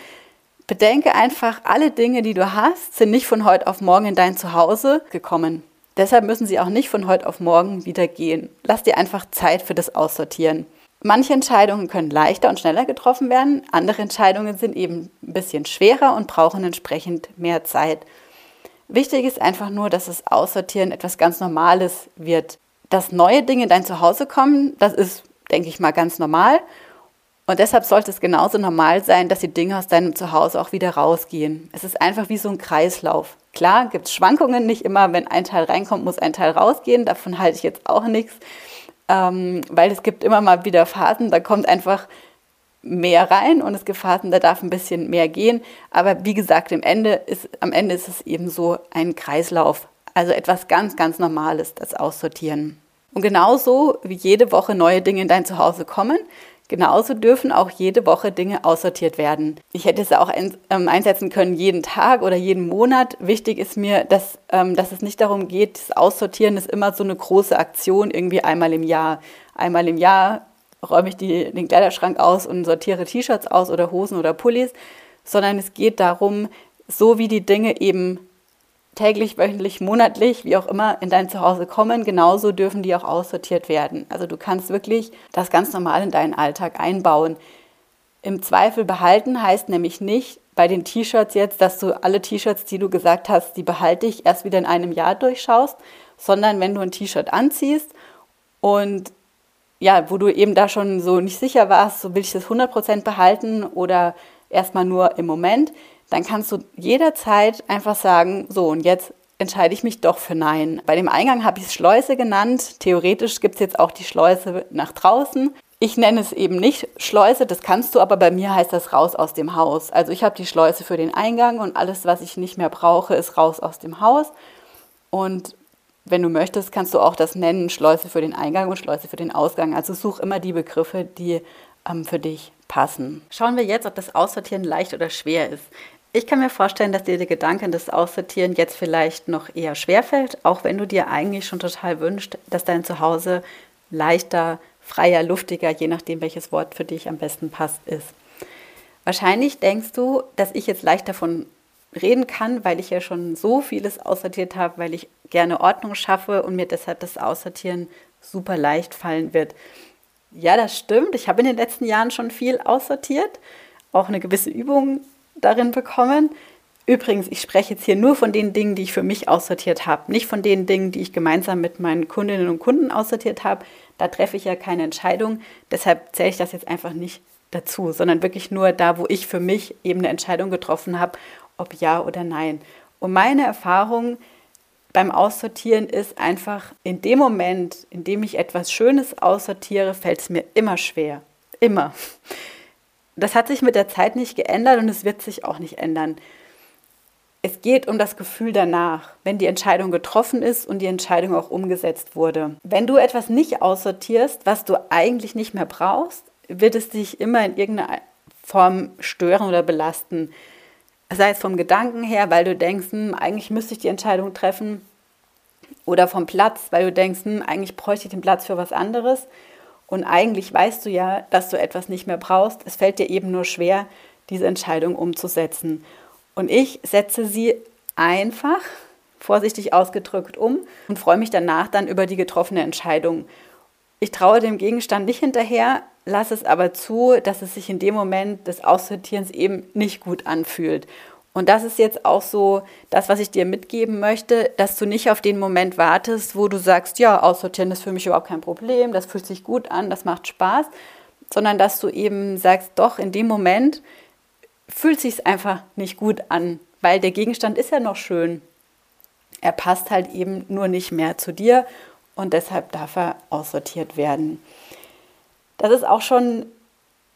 Bedenke 0.66 1.14
einfach, 1.14 1.62
alle 1.64 1.90
Dinge, 1.90 2.20
die 2.20 2.34
du 2.34 2.52
hast, 2.52 2.94
sind 2.96 3.10
nicht 3.10 3.26
von 3.26 3.44
heute 3.44 3.68
auf 3.68 3.80
morgen 3.80 4.04
in 4.04 4.14
dein 4.14 4.36
Zuhause 4.36 5.02
gekommen. 5.10 5.62
Deshalb 5.96 6.24
müssen 6.24 6.46
sie 6.46 6.60
auch 6.60 6.68
nicht 6.68 6.90
von 6.90 7.06
heute 7.06 7.26
auf 7.26 7.40
morgen 7.40 7.86
wieder 7.86 8.06
gehen. 8.06 8.50
Lass 8.64 8.82
dir 8.82 8.98
einfach 8.98 9.24
Zeit 9.30 9.62
für 9.62 9.74
das 9.74 9.94
Aussortieren. 9.94 10.66
Manche 11.02 11.32
Entscheidungen 11.32 11.88
können 11.88 12.10
leichter 12.10 12.50
und 12.50 12.60
schneller 12.60 12.84
getroffen 12.84 13.30
werden, 13.30 13.62
andere 13.72 14.02
Entscheidungen 14.02 14.58
sind 14.58 14.76
eben 14.76 15.10
ein 15.22 15.32
bisschen 15.32 15.64
schwerer 15.64 16.14
und 16.14 16.26
brauchen 16.26 16.64
entsprechend 16.64 17.30
mehr 17.38 17.64
Zeit. 17.64 18.00
Wichtig 18.88 19.24
ist 19.24 19.40
einfach 19.40 19.70
nur, 19.70 19.88
dass 19.88 20.06
das 20.06 20.26
Aussortieren 20.26 20.92
etwas 20.92 21.16
ganz 21.16 21.40
Normales 21.40 22.10
wird 22.16 22.58
dass 22.90 23.12
neue 23.12 23.42
Dinge 23.42 23.64
in 23.64 23.68
dein 23.68 23.84
Zuhause 23.84 24.26
kommen, 24.26 24.76
das 24.78 24.92
ist, 24.92 25.24
denke 25.50 25.68
ich 25.68 25.80
mal, 25.80 25.92
ganz 25.92 26.18
normal. 26.18 26.60
Und 27.48 27.60
deshalb 27.60 27.84
sollte 27.84 28.10
es 28.10 28.20
genauso 28.20 28.58
normal 28.58 29.04
sein, 29.04 29.28
dass 29.28 29.38
die 29.38 29.52
Dinge 29.52 29.78
aus 29.78 29.86
deinem 29.86 30.16
Zuhause 30.16 30.60
auch 30.60 30.72
wieder 30.72 30.90
rausgehen. 30.90 31.70
Es 31.72 31.84
ist 31.84 32.00
einfach 32.00 32.28
wie 32.28 32.38
so 32.38 32.48
ein 32.48 32.58
Kreislauf. 32.58 33.36
Klar 33.52 33.88
gibt 33.88 34.06
es 34.06 34.12
Schwankungen, 34.12 34.66
nicht 34.66 34.82
immer, 34.82 35.12
wenn 35.12 35.28
ein 35.28 35.44
Teil 35.44 35.64
reinkommt, 35.64 36.04
muss 36.04 36.18
ein 36.18 36.32
Teil 36.32 36.50
rausgehen. 36.50 37.04
Davon 37.04 37.38
halte 37.38 37.56
ich 37.56 37.62
jetzt 37.62 37.88
auch 37.88 38.06
nichts, 38.06 38.34
ähm, 39.08 39.60
weil 39.70 39.92
es 39.92 40.02
gibt 40.02 40.24
immer 40.24 40.40
mal 40.40 40.64
wieder 40.64 40.86
Phasen, 40.86 41.30
da 41.30 41.38
kommt 41.38 41.68
einfach 41.68 42.08
mehr 42.82 43.30
rein 43.30 43.62
und 43.62 43.74
es 43.74 43.84
gibt 43.84 43.98
Phasen, 43.98 44.30
da 44.30 44.40
darf 44.40 44.62
ein 44.62 44.70
bisschen 44.70 45.08
mehr 45.08 45.28
gehen. 45.28 45.62
Aber 45.90 46.24
wie 46.24 46.34
gesagt, 46.34 46.72
am 46.72 46.82
Ende 46.82 47.14
ist, 47.14 47.48
am 47.60 47.72
Ende 47.72 47.94
ist 47.94 48.08
es 48.08 48.22
eben 48.22 48.48
so 48.48 48.78
ein 48.90 49.14
Kreislauf. 49.14 49.88
Also 50.16 50.32
etwas 50.32 50.66
ganz, 50.66 50.96
ganz 50.96 51.18
Normales, 51.18 51.74
das 51.74 51.92
Aussortieren. 51.92 52.78
Und 53.12 53.20
genauso 53.20 53.98
wie 54.02 54.14
jede 54.14 54.50
Woche 54.50 54.74
neue 54.74 55.02
Dinge 55.02 55.20
in 55.20 55.28
dein 55.28 55.44
Zuhause 55.44 55.84
kommen, 55.84 56.16
genauso 56.68 57.12
dürfen 57.12 57.52
auch 57.52 57.68
jede 57.68 58.06
Woche 58.06 58.32
Dinge 58.32 58.64
aussortiert 58.64 59.18
werden. 59.18 59.60
Ich 59.74 59.84
hätte 59.84 60.00
es 60.00 60.12
auch 60.12 60.32
ähm, 60.34 60.88
einsetzen 60.88 61.28
können 61.28 61.54
jeden 61.54 61.82
Tag 61.82 62.22
oder 62.22 62.34
jeden 62.34 62.66
Monat. 62.66 63.18
Wichtig 63.20 63.58
ist 63.58 63.76
mir, 63.76 64.04
dass, 64.04 64.38
ähm, 64.48 64.74
dass 64.74 64.90
es 64.90 65.02
nicht 65.02 65.20
darum 65.20 65.48
geht, 65.48 65.76
das 65.76 65.94
Aussortieren 65.94 66.56
ist 66.56 66.70
immer 66.70 66.94
so 66.94 67.04
eine 67.04 67.14
große 67.14 67.58
Aktion, 67.58 68.10
irgendwie 68.10 68.42
einmal 68.42 68.72
im 68.72 68.84
Jahr. 68.84 69.20
Einmal 69.54 69.86
im 69.86 69.98
Jahr 69.98 70.46
räume 70.88 71.10
ich 71.10 71.18
die, 71.18 71.52
den 71.52 71.68
Kleiderschrank 71.68 72.18
aus 72.18 72.46
und 72.46 72.64
sortiere 72.64 73.04
T-Shirts 73.04 73.48
aus 73.48 73.68
oder 73.68 73.90
Hosen 73.90 74.16
oder 74.16 74.32
Pullis, 74.32 74.72
sondern 75.24 75.58
es 75.58 75.74
geht 75.74 76.00
darum, 76.00 76.48
so 76.88 77.18
wie 77.18 77.28
die 77.28 77.44
Dinge 77.44 77.82
eben 77.82 78.25
täglich, 78.96 79.38
wöchentlich, 79.38 79.80
monatlich, 79.80 80.44
wie 80.44 80.56
auch 80.56 80.66
immer, 80.66 81.00
in 81.00 81.10
dein 81.10 81.28
Zuhause 81.28 81.66
kommen, 81.66 82.02
genauso 82.02 82.50
dürfen 82.50 82.82
die 82.82 82.96
auch 82.96 83.04
aussortiert 83.04 83.68
werden. 83.68 84.06
Also 84.08 84.26
du 84.26 84.36
kannst 84.36 84.70
wirklich 84.70 85.12
das 85.32 85.50
ganz 85.50 85.72
normal 85.72 86.02
in 86.02 86.10
deinen 86.10 86.34
Alltag 86.34 86.80
einbauen. 86.80 87.36
Im 88.22 88.42
Zweifel 88.42 88.84
behalten 88.84 89.40
heißt 89.40 89.68
nämlich 89.68 90.00
nicht 90.00 90.40
bei 90.56 90.66
den 90.66 90.84
T-Shirts 90.84 91.34
jetzt, 91.34 91.60
dass 91.60 91.78
du 91.78 91.92
alle 92.02 92.22
T-Shirts, 92.22 92.64
die 92.64 92.78
du 92.78 92.88
gesagt 92.88 93.28
hast, 93.28 93.56
die 93.56 93.62
behalte 93.62 94.06
ich, 94.06 94.24
erst 94.24 94.44
wieder 94.44 94.58
in 94.58 94.66
einem 94.66 94.90
Jahr 94.90 95.14
durchschaust, 95.14 95.76
sondern 96.16 96.58
wenn 96.58 96.74
du 96.74 96.80
ein 96.80 96.90
T-Shirt 96.90 97.32
anziehst 97.32 97.92
und 98.62 99.12
ja, 99.78 100.10
wo 100.10 100.16
du 100.16 100.28
eben 100.28 100.54
da 100.54 100.70
schon 100.70 101.00
so 101.00 101.20
nicht 101.20 101.38
sicher 101.38 101.68
warst, 101.68 102.00
so 102.00 102.14
will 102.14 102.22
ich 102.22 102.32
das 102.32 102.46
100% 102.46 103.02
behalten 103.02 103.62
oder 103.62 104.14
erstmal 104.48 104.86
nur 104.86 105.18
im 105.18 105.26
Moment, 105.26 105.72
dann 106.10 106.24
kannst 106.24 106.52
du 106.52 106.58
jederzeit 106.76 107.64
einfach 107.68 107.96
sagen, 107.96 108.46
so 108.48 108.68
und 108.68 108.80
jetzt 108.80 109.12
entscheide 109.38 109.74
ich 109.74 109.82
mich 109.82 110.00
doch 110.00 110.18
für 110.18 110.34
Nein. 110.34 110.80
Bei 110.86 110.96
dem 110.96 111.08
Eingang 111.08 111.44
habe 111.44 111.58
ich 111.58 111.66
es 111.66 111.74
Schleuse 111.74 112.16
genannt. 112.16 112.80
Theoretisch 112.80 113.40
gibt 113.40 113.56
es 113.56 113.60
jetzt 113.60 113.78
auch 113.78 113.90
die 113.90 114.04
Schleuse 114.04 114.64
nach 114.70 114.92
draußen. 114.92 115.54
Ich 115.78 115.98
nenne 115.98 116.20
es 116.20 116.32
eben 116.32 116.56
nicht 116.56 116.88
Schleuse, 116.96 117.44
das 117.44 117.60
kannst 117.60 117.94
du, 117.94 118.00
aber 118.00 118.16
bei 118.16 118.30
mir 118.30 118.54
heißt 118.54 118.72
das 118.72 118.94
raus 118.94 119.14
aus 119.14 119.34
dem 119.34 119.54
Haus. 119.54 119.90
Also 119.90 120.10
ich 120.10 120.24
habe 120.24 120.34
die 120.34 120.46
Schleuse 120.46 120.84
für 120.84 120.96
den 120.96 121.12
Eingang 121.12 121.58
und 121.58 121.76
alles, 121.76 122.06
was 122.06 122.22
ich 122.22 122.38
nicht 122.38 122.56
mehr 122.56 122.70
brauche, 122.70 123.14
ist 123.14 123.36
raus 123.36 123.60
aus 123.60 123.78
dem 123.78 124.00
Haus. 124.00 124.32
Und 125.10 125.54
wenn 126.06 126.22
du 126.22 126.30
möchtest, 126.30 126.72
kannst 126.72 126.94
du 126.94 127.00
auch 127.00 127.14
das 127.14 127.34
nennen, 127.34 127.68
Schleuse 127.68 128.08
für 128.08 128.22
den 128.22 128.32
Eingang 128.32 128.70
und 128.70 128.78
Schleuse 128.78 129.06
für 129.06 129.16
den 129.16 129.34
Ausgang. 129.34 129.74
Also 129.74 129.92
such 129.92 130.18
immer 130.20 130.40
die 130.40 130.54
Begriffe, 130.54 131.04
die 131.04 131.42
ähm, 131.86 132.06
für 132.06 132.18
dich 132.18 132.52
passen. 132.68 133.22
Schauen 133.28 133.56
wir 133.56 133.64
jetzt, 133.64 133.86
ob 133.86 133.94
das 133.94 134.14
Aussortieren 134.14 134.64
leicht 134.64 134.94
oder 134.94 135.10
schwer 135.10 135.50
ist. 135.50 135.64
Ich 136.16 136.26
kann 136.26 136.38
mir 136.38 136.48
vorstellen, 136.48 136.92
dass 136.92 137.04
dir 137.04 137.18
der 137.18 137.26
Gedanke 137.26 137.68
des 137.68 137.90
Aussortieren 137.90 138.54
jetzt 138.54 138.74
vielleicht 138.74 139.28
noch 139.28 139.54
eher 139.54 139.74
schwerfällt, 139.74 140.38
auch 140.44 140.64
wenn 140.64 140.78
du 140.78 140.86
dir 140.86 141.08
eigentlich 141.08 141.44
schon 141.44 141.58
total 141.58 142.00
wünschst, 142.00 142.38
dass 142.46 142.64
dein 142.64 142.84
Zuhause 142.84 143.42
leichter, 143.90 144.58
freier, 144.80 145.22
luftiger, 145.22 145.68
je 145.68 145.88
nachdem, 145.88 146.22
welches 146.22 146.52
Wort 146.52 146.74
für 146.74 146.86
dich 146.86 147.10
am 147.10 147.18
besten 147.18 147.50
passt, 147.50 147.82
ist. 147.84 148.06
Wahrscheinlich 149.04 149.58
denkst 149.58 149.92
du, 149.92 150.22
dass 150.36 150.54
ich 150.54 150.66
jetzt 150.66 150.82
leicht 150.82 151.06
davon 151.06 151.44
reden 151.94 152.26
kann, 152.26 152.64
weil 152.64 152.80
ich 152.80 152.88
ja 152.88 153.02
schon 153.02 153.36
so 153.36 153.60
vieles 153.60 153.98
aussortiert 153.98 154.56
habe, 154.56 154.78
weil 154.78 154.94
ich 154.94 155.08
gerne 155.28 155.60
Ordnung 155.60 155.94
schaffe 155.94 156.44
und 156.44 156.56
mir 156.56 156.66
deshalb 156.66 157.00
das 157.00 157.18
Aussortieren 157.18 157.88
super 158.22 158.56
leicht 158.56 158.94
fallen 158.94 159.34
wird. 159.34 159.54
Ja, 160.30 160.56
das 160.56 160.78
stimmt. 160.78 161.14
Ich 161.14 161.28
habe 161.28 161.42
in 161.42 161.46
den 161.46 161.58
letzten 161.58 161.84
Jahren 161.84 162.10
schon 162.10 162.30
viel 162.30 162.58
aussortiert, 162.58 163.38
auch 163.92 164.08
eine 164.08 164.18
gewisse 164.18 164.48
Übung 164.48 165.02
darin 165.40 165.70
bekommen. 165.70 166.30
Übrigens, 166.86 167.26
ich 167.28 167.40
spreche 167.40 167.74
jetzt 167.74 167.84
hier 167.84 167.96
nur 167.96 168.14
von 168.14 168.30
den 168.30 168.52
Dingen, 168.52 168.76
die 168.76 168.82
ich 168.82 168.92
für 168.92 169.02
mich 169.02 169.28
aussortiert 169.28 169.86
habe, 169.86 170.10
nicht 170.12 170.26
von 170.26 170.42
den 170.42 170.66
Dingen, 170.66 170.92
die 170.92 171.00
ich 171.00 171.12
gemeinsam 171.12 171.60
mit 171.60 171.80
meinen 171.80 172.06
Kundinnen 172.06 172.48
und 172.48 172.60
Kunden 172.60 172.92
aussortiert 172.92 173.42
habe. 173.42 173.64
Da 173.98 174.06
treffe 174.06 174.36
ich 174.36 174.44
ja 174.44 174.54
keine 174.54 174.84
Entscheidung. 174.84 175.40
Deshalb 175.70 176.14
zähle 176.14 176.28
ich 176.28 176.36
das 176.36 176.52
jetzt 176.52 176.68
einfach 176.68 176.92
nicht 176.92 177.22
dazu, 177.50 177.90
sondern 177.90 178.22
wirklich 178.22 178.50
nur 178.50 178.72
da, 178.72 178.98
wo 178.98 179.06
ich 179.08 179.26
für 179.26 179.40
mich 179.40 179.74
eben 179.82 180.00
eine 180.00 180.08
Entscheidung 180.08 180.50
getroffen 180.50 181.00
habe, 181.00 181.18
ob 181.56 181.74
ja 181.74 182.00
oder 182.00 182.22
nein. 182.22 182.60
Und 183.00 183.12
meine 183.12 183.44
Erfahrung 183.44 184.18
beim 184.92 185.10
Aussortieren 185.10 185.88
ist 185.88 186.18
einfach, 186.18 186.72
in 186.82 187.02
dem 187.02 187.18
Moment, 187.18 187.86
in 187.90 188.04
dem 188.04 188.22
ich 188.22 188.38
etwas 188.38 188.72
Schönes 188.72 189.18
aussortiere, 189.18 189.92
fällt 189.92 190.20
es 190.20 190.30
mir 190.30 190.44
immer 190.54 190.76
schwer. 190.76 191.22
Immer. 191.60 191.92
Das 193.16 193.34
hat 193.34 193.48
sich 193.48 193.62
mit 193.62 193.74
der 193.74 193.88
Zeit 193.88 194.14
nicht 194.14 194.36
geändert 194.36 194.78
und 194.78 194.88
es 194.88 195.04
wird 195.04 195.22
sich 195.22 195.44
auch 195.44 195.58
nicht 195.58 195.78
ändern. 195.78 196.16
Es 197.42 197.62
geht 197.62 197.86
um 197.88 197.98
das 197.98 198.16
Gefühl 198.16 198.52
danach, 198.52 199.10
wenn 199.24 199.38
die 199.38 199.46
Entscheidung 199.46 199.90
getroffen 199.90 200.42
ist 200.42 200.66
und 200.66 200.80
die 200.80 200.86
Entscheidung 200.86 201.34
auch 201.34 201.50
umgesetzt 201.50 202.16
wurde. 202.16 202.56
Wenn 202.62 202.86
du 202.86 202.96
etwas 202.96 203.28
nicht 203.28 203.62
aussortierst, 203.62 204.44
was 204.44 204.64
du 204.64 204.76
eigentlich 204.90 205.34
nicht 205.34 205.54
mehr 205.54 205.64
brauchst, 205.64 206.24
wird 206.48 206.74
es 206.74 206.88
dich 206.88 207.20
immer 207.20 207.44
in 207.44 207.56
irgendeiner 207.56 208.00
Form 208.42 208.90
stören 209.00 209.48
oder 209.48 209.62
belasten. 209.62 210.32
Sei 211.12 211.30
es 211.30 211.38
vom 211.38 211.56
Gedanken 211.56 212.02
her, 212.02 212.30
weil 212.30 212.44
du 212.44 212.56
denkst, 212.56 212.88
hm, 212.90 213.14
eigentlich 213.14 213.50
müsste 213.50 213.74
ich 213.74 213.80
die 213.80 213.88
Entscheidung 213.88 214.34
treffen. 214.34 214.84
Oder 215.84 216.08
vom 216.08 216.26
Platz, 216.26 216.66
weil 216.70 216.86
du 216.86 216.92
denkst, 216.92 217.20
hm, 217.24 217.42
eigentlich 217.42 217.76
bräuchte 217.76 218.06
ich 218.06 218.10
den 218.10 218.20
Platz 218.20 218.46
für 218.46 218.56
was 218.56 218.72
anderes. 218.72 219.26
Und 219.86 220.04
eigentlich 220.04 220.52
weißt 220.52 220.84
du 220.84 220.90
ja, 220.90 221.26
dass 221.30 221.48
du 221.48 221.58
etwas 221.58 221.88
nicht 221.88 222.06
mehr 222.06 222.16
brauchst. 222.16 222.60
Es 222.64 222.76
fällt 222.76 222.98
dir 222.98 223.08
eben 223.08 223.30
nur 223.30 223.44
schwer, 223.44 223.86
diese 224.30 224.46
Entscheidung 224.46 224.96
umzusetzen. 224.96 225.84
Und 226.34 226.50
ich 226.50 226.80
setze 226.82 227.24
sie 227.26 227.54
einfach, 227.94 228.60
vorsichtig 229.18 229.72
ausgedrückt, 229.72 230.36
um 230.36 230.60
und 230.88 230.98
freue 230.98 231.16
mich 231.16 231.30
danach 231.30 231.68
dann 231.68 231.88
über 231.88 232.06
die 232.06 232.16
getroffene 232.16 232.62
Entscheidung. 232.62 233.26
Ich 233.98 234.10
traue 234.10 234.40
dem 234.40 234.58
Gegenstand 234.58 235.06
nicht 235.06 235.20
hinterher, 235.20 235.82
lasse 236.04 236.34
es 236.34 236.44
aber 236.44 236.72
zu, 236.74 237.16
dass 237.22 237.42
es 237.42 237.54
sich 237.54 237.70
in 237.70 237.78
dem 237.78 237.94
Moment 237.94 238.46
des 238.46 238.62
Aussortierens 238.62 239.30
eben 239.30 239.68
nicht 239.74 240.00
gut 240.00 240.26
anfühlt. 240.26 240.86
Und 241.36 241.50
das 241.50 241.64
ist 241.64 241.78
jetzt 241.78 242.06
auch 242.06 242.22
so 242.22 242.62
das, 242.88 243.10
was 243.10 243.20
ich 243.20 243.30
dir 243.30 243.44
mitgeben 243.44 244.00
möchte, 244.00 244.52
dass 244.56 244.78
du 244.78 244.86
nicht 244.86 245.10
auf 245.10 245.20
den 245.20 245.38
Moment 245.38 245.76
wartest, 245.76 246.34
wo 246.34 246.48
du 246.48 246.56
sagst, 246.56 246.98
ja, 246.98 247.22
aussortieren 247.22 247.70
ist 247.70 247.82
für 247.82 247.92
mich 247.92 248.06
überhaupt 248.06 248.28
kein 248.28 248.40
Problem, 248.40 248.90
das 248.94 249.04
fühlt 249.04 249.26
sich 249.26 249.44
gut 249.44 249.70
an, 249.70 249.90
das 249.90 250.06
macht 250.06 250.26
Spaß, 250.26 250.64
sondern 251.30 251.58
dass 251.58 251.78
du 251.78 251.90
eben 251.90 252.38
sagst, 252.38 252.70
doch, 252.76 252.98
in 252.98 253.12
dem 253.12 253.26
Moment 253.26 253.82
fühlt 254.66 254.98
sich 254.98 255.26
einfach 255.26 255.62
nicht 255.76 255.98
gut 255.98 256.22
an, 256.30 256.58
weil 256.80 257.00
der 257.00 257.10
Gegenstand 257.10 257.58
ist 257.58 257.70
ja 257.70 257.80
noch 257.80 257.96
schön. 257.96 258.40
Er 259.42 259.52
passt 259.52 259.90
halt 259.90 260.14
eben 260.14 260.46
nur 260.48 260.68
nicht 260.68 260.90
mehr 260.90 261.18
zu 261.18 261.34
dir 261.34 261.66
und 262.14 262.32
deshalb 262.32 262.72
darf 262.72 262.96
er 262.96 263.16
aussortiert 263.28 263.98
werden. 263.98 264.42
Das 265.58 265.70
ist 265.70 265.86
auch 265.86 266.00
schon 266.00 266.46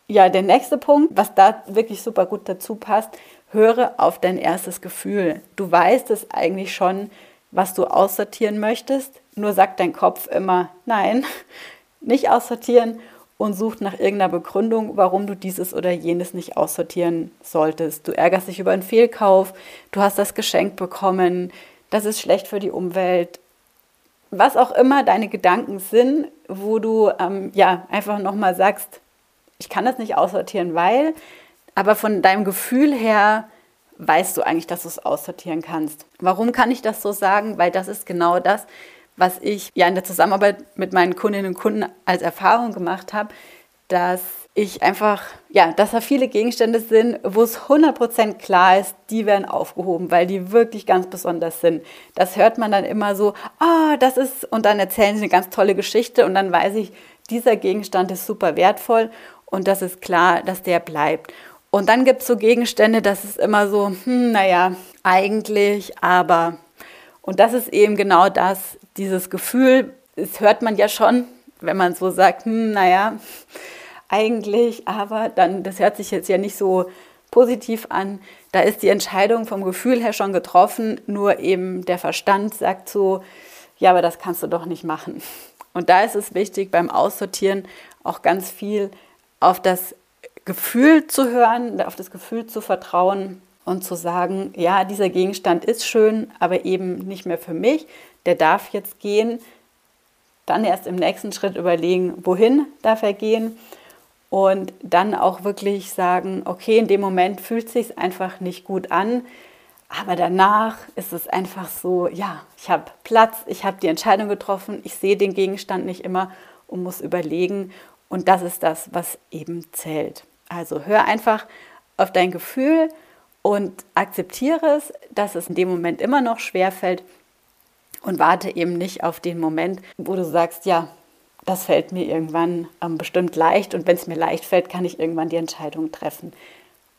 ja 0.09 0.29
der 0.29 0.43
nächste 0.43 0.77
Punkt, 0.77 1.17
was 1.17 1.35
da 1.35 1.63
wirklich 1.67 2.03
super 2.03 2.27
gut 2.27 2.43
dazu 2.49 2.75
passt. 2.75 3.09
Höre 3.53 3.95
auf 3.99 4.21
dein 4.21 4.39
erstes 4.39 4.81
Gefühl. 4.81 5.41
Du 5.57 5.71
weißt 5.71 6.11
es 6.11 6.31
eigentlich 6.31 6.75
schon, 6.75 7.11
was 7.51 7.75
du 7.75 7.85
aussortieren 7.85 8.61
möchtest, 8.61 9.13
nur 9.35 9.53
sagt 9.53 9.81
dein 9.81 9.93
Kopf 9.93 10.29
immer 10.29 10.71
nein, 10.87 11.25
nicht 12.01 12.31
aussortieren 12.31 13.01
und 13.39 13.55
sucht 13.55 13.81
nach 13.81 13.95
irgendeiner 13.95 14.29
Begründung, 14.29 14.97
warum 14.97 15.27
du 15.27 15.35
dieses 15.35 15.73
oder 15.75 15.91
jenes 15.91 16.35
nicht 16.35 16.57
aussortieren 16.57 17.33
solltest. 17.43 18.07
Du 18.07 18.13
ärgerst 18.13 18.49
dich 18.49 18.61
über 18.61 18.71
einen 18.71 18.83
Fehlkauf, 18.83 19.55
du 19.93 20.01
hast 20.01 20.19
das 20.19 20.35
Geschenk 20.35 20.77
bekommen, 20.77 21.51
das 21.89 22.05
ist 22.05 22.21
schlecht 22.21 22.47
für 22.47 22.61
die 22.61 22.71
Umwelt, 22.71 23.41
was 24.31 24.57
auch 24.57 24.71
immer 24.73 25.03
deine 25.03 25.29
Gedanken 25.29 25.79
sind, 25.79 26.29
wo 26.49 26.79
du 26.79 27.11
ähm, 27.19 27.51
ja 27.55 27.87
einfach 27.91 28.19
nochmal 28.19 28.55
sagst, 28.55 29.01
ich 29.59 29.69
kann 29.69 29.85
das 29.85 29.99
nicht 29.99 30.17
aussortieren, 30.17 30.75
weil, 30.75 31.15
aber 31.81 31.97
von 31.97 32.21
deinem 32.21 32.45
Gefühl 32.45 32.93
her 32.93 33.49
weißt 33.97 34.37
du 34.37 34.43
eigentlich, 34.43 34.67
dass 34.67 34.83
du 34.83 34.89
es 34.89 34.99
aussortieren 34.99 35.63
kannst. 35.63 36.05
Warum 36.19 36.53
kann 36.53 36.71
ich 36.71 36.83
das 36.83 37.01
so 37.01 37.11
sagen? 37.11 37.57
Weil 37.57 37.71
das 37.71 37.89
ist 37.89 38.05
genau 38.05 38.39
das, 38.39 38.67
was 39.17 39.39
ich 39.41 39.71
ja 39.73 39.89
in 39.89 39.95
der 39.95 40.05
Zusammenarbeit 40.05 40.77
mit 40.77 40.93
meinen 40.93 41.17
Kundinnen 41.17 41.47
und 41.47 41.55
Kunden 41.55 41.87
als 42.05 42.21
Erfahrung 42.21 42.75
gemacht 42.75 43.15
habe, 43.15 43.31
dass 43.89 44.21
ich 44.53 44.83
einfach, 44.83 45.23
ja, 45.49 45.73
dass 45.73 45.93
da 45.93 46.03
viele 46.03 46.29
Gegenstände 46.29 46.81
sind, 46.81 47.19
wo 47.23 47.41
es 47.41 47.59
100% 47.61 48.35
klar 48.35 48.79
ist, 48.79 48.95
die 49.09 49.25
werden 49.25 49.47
aufgehoben, 49.47 50.11
weil 50.11 50.27
die 50.27 50.53
wirklich 50.53 50.85
ganz 50.85 51.07
besonders 51.07 51.63
sind. 51.63 51.83
Das 52.15 52.37
hört 52.37 52.59
man 52.59 52.71
dann 52.71 52.85
immer 52.85 53.17
so, 53.17 53.33
ah, 53.59 53.95
oh, 53.95 53.97
das 53.99 54.19
ist, 54.19 54.45
und 54.53 54.67
dann 54.67 54.79
erzählen 54.79 55.17
sie 55.17 55.23
eine 55.23 55.31
ganz 55.31 55.49
tolle 55.49 55.75
Geschichte 55.75 56.27
und 56.27 56.35
dann 56.35 56.53
weiß 56.53 56.75
ich, 56.75 56.93
dieser 57.31 57.57
Gegenstand 57.57 58.11
ist 58.11 58.27
super 58.27 58.57
wertvoll 58.57 59.11
und 59.51 59.67
das 59.67 59.83
ist 59.83 60.01
klar, 60.01 60.43
dass 60.43 60.63
der 60.63 60.81
bleibt. 60.81 61.33
Und 61.71 61.89
dann 61.89 62.05
gibt 62.05 62.23
es 62.23 62.27
so 62.27 62.37
Gegenstände, 62.37 63.01
das 63.01 63.25
ist 63.25 63.39
immer 63.39 63.69
so, 63.69 63.93
hm, 64.05 64.33
naja, 64.33 64.75
eigentlich, 65.03 66.03
aber. 66.03 66.59
Und 67.23 67.39
das 67.39 67.53
ist 67.53 67.69
eben 67.69 67.97
genau 67.97 68.29
das, 68.29 68.79
dieses 68.97 69.31
Gefühl, 69.31 69.95
das 70.17 70.41
hört 70.41 70.63
man 70.63 70.77
ja 70.77 70.89
schon, 70.89 71.25
wenn 71.61 71.77
man 71.77 71.95
so 71.95 72.11
sagt, 72.11 72.45
hm, 72.45 72.73
naja, 72.73 73.15
eigentlich, 74.09 74.89
aber 74.89 75.29
dann, 75.29 75.63
das 75.63 75.79
hört 75.79 75.97
sich 75.97 76.11
jetzt 76.11 76.29
ja 76.29 76.39
nicht 76.39 76.57
so 76.57 76.91
positiv 77.31 77.87
an. 77.91 78.21
Da 78.51 78.61
ist 78.61 78.83
die 78.83 78.89
Entscheidung 78.89 79.47
vom 79.47 79.63
Gefühl 79.63 80.03
her 80.03 80.13
schon 80.13 80.33
getroffen, 80.33 81.01
nur 81.07 81.39
eben 81.39 81.85
der 81.85 81.99
Verstand 81.99 82.55
sagt 82.55 82.89
so, 82.89 83.23
ja, 83.79 83.91
aber 83.91 84.03
das 84.03 84.19
kannst 84.19 84.43
du 84.43 84.49
doch 84.49 84.67
nicht 84.67 84.83
machen. 84.83 85.23
Und 85.73 85.89
da 85.89 86.03
ist 86.03 86.17
es 86.17 86.35
wichtig, 86.35 86.73
beim 86.73 86.91
Aussortieren 86.91 87.67
auch 88.03 88.23
ganz 88.23 88.51
viel 88.51 88.91
auf 89.39 89.63
das 89.63 89.95
Gefühl 90.45 91.07
zu 91.07 91.31
hören, 91.31 91.81
auf 91.83 91.97
das 91.97 92.11
Gefühl 92.11 92.47
zu 92.47 92.61
vertrauen 92.61 93.43
und 93.65 93.85
zu 93.85 93.95
sagen, 93.95 94.53
ja, 94.57 94.85
dieser 94.85 95.09
Gegenstand 95.09 95.65
ist 95.65 95.87
schön, 95.87 96.31
aber 96.39 96.65
eben 96.65 96.99
nicht 96.99 97.27
mehr 97.27 97.39
für 97.39 97.55
mich, 97.55 97.87
der 98.27 98.35
darf 98.35 98.71
jetzt 98.73 99.01
gehen. 99.01 99.39
Dann 100.47 100.65
erst 100.65 100.87
im 100.87 100.97
nächsten 100.97 101.33
Schritt 101.33 101.57
überlegen, 101.57 102.15
wohin 102.25 102.67
darf 102.83 103.03
er 103.03 103.13
gehen 103.13 103.57
und 104.31 104.73
dann 104.83 105.15
auch 105.15 105.45
wirklich 105.45 105.93
sagen, 105.93 106.43
okay, 106.45 106.79
in 106.79 106.89
dem 106.89 107.01
Moment 107.01 107.41
fühlt 107.41 107.67
es 107.67 107.73
sich 107.73 107.99
einfach 107.99 108.41
nicht 108.41 108.65
gut 108.65 108.91
an, 108.91 109.25
aber 109.89 110.15
danach 110.15 110.79
ist 110.95 111.13
es 111.13 111.29
einfach 111.29 111.69
so, 111.69 112.07
ja, 112.07 112.43
ich 112.57 112.71
habe 112.71 112.85
Platz, 113.03 113.39
ich 113.47 113.65
habe 113.65 113.79
die 113.83 113.89
Entscheidung 113.89 114.29
getroffen, 114.29 114.81
ich 114.85 114.95
sehe 114.95 115.17
den 115.17 115.35
Gegenstand 115.35 115.85
nicht 115.85 116.05
immer 116.05 116.31
und 116.69 116.83
muss 116.83 117.01
überlegen 117.01 117.73
und 118.09 118.29
das 118.29 118.43
ist 118.43 118.63
das, 118.63 118.89
was 118.93 119.19
eben 119.31 119.67
zählt. 119.73 120.25
Also 120.51 120.85
hör 120.85 121.07
einfach 121.07 121.47
auf 121.97 122.13
dein 122.13 122.31
Gefühl 122.31 122.91
und 123.41 123.85
akzeptiere 123.95 124.77
es, 124.77 124.93
dass 125.11 125.35
es 125.35 125.49
in 125.49 125.55
dem 125.55 125.71
Moment 125.71 126.03
immer 126.03 126.21
noch 126.21 126.41
schwer 126.41 126.73
fällt. 126.73 127.03
Und 128.03 128.19
warte 128.19 128.55
eben 128.57 128.79
nicht 128.79 129.05
auf 129.05 129.21
den 129.21 129.39
Moment, 129.39 129.81
wo 129.99 130.15
du 130.17 130.25
sagst, 130.25 130.65
ja, 130.67 130.89
das 131.45 131.65
fällt 131.65 131.93
mir 131.93 132.05
irgendwann 132.05 132.69
ähm, 132.83 132.99
bestimmt 132.99 133.37
leicht. 133.37 133.75
Und 133.75 133.87
wenn 133.87 133.97
es 133.97 134.07
mir 134.07 134.17
leicht 134.17 134.45
fällt, 134.45 134.69
kann 134.69 134.85
ich 134.85 134.99
irgendwann 134.99 135.29
die 135.29 135.37
Entscheidung 135.37 135.93
treffen. 135.93 136.33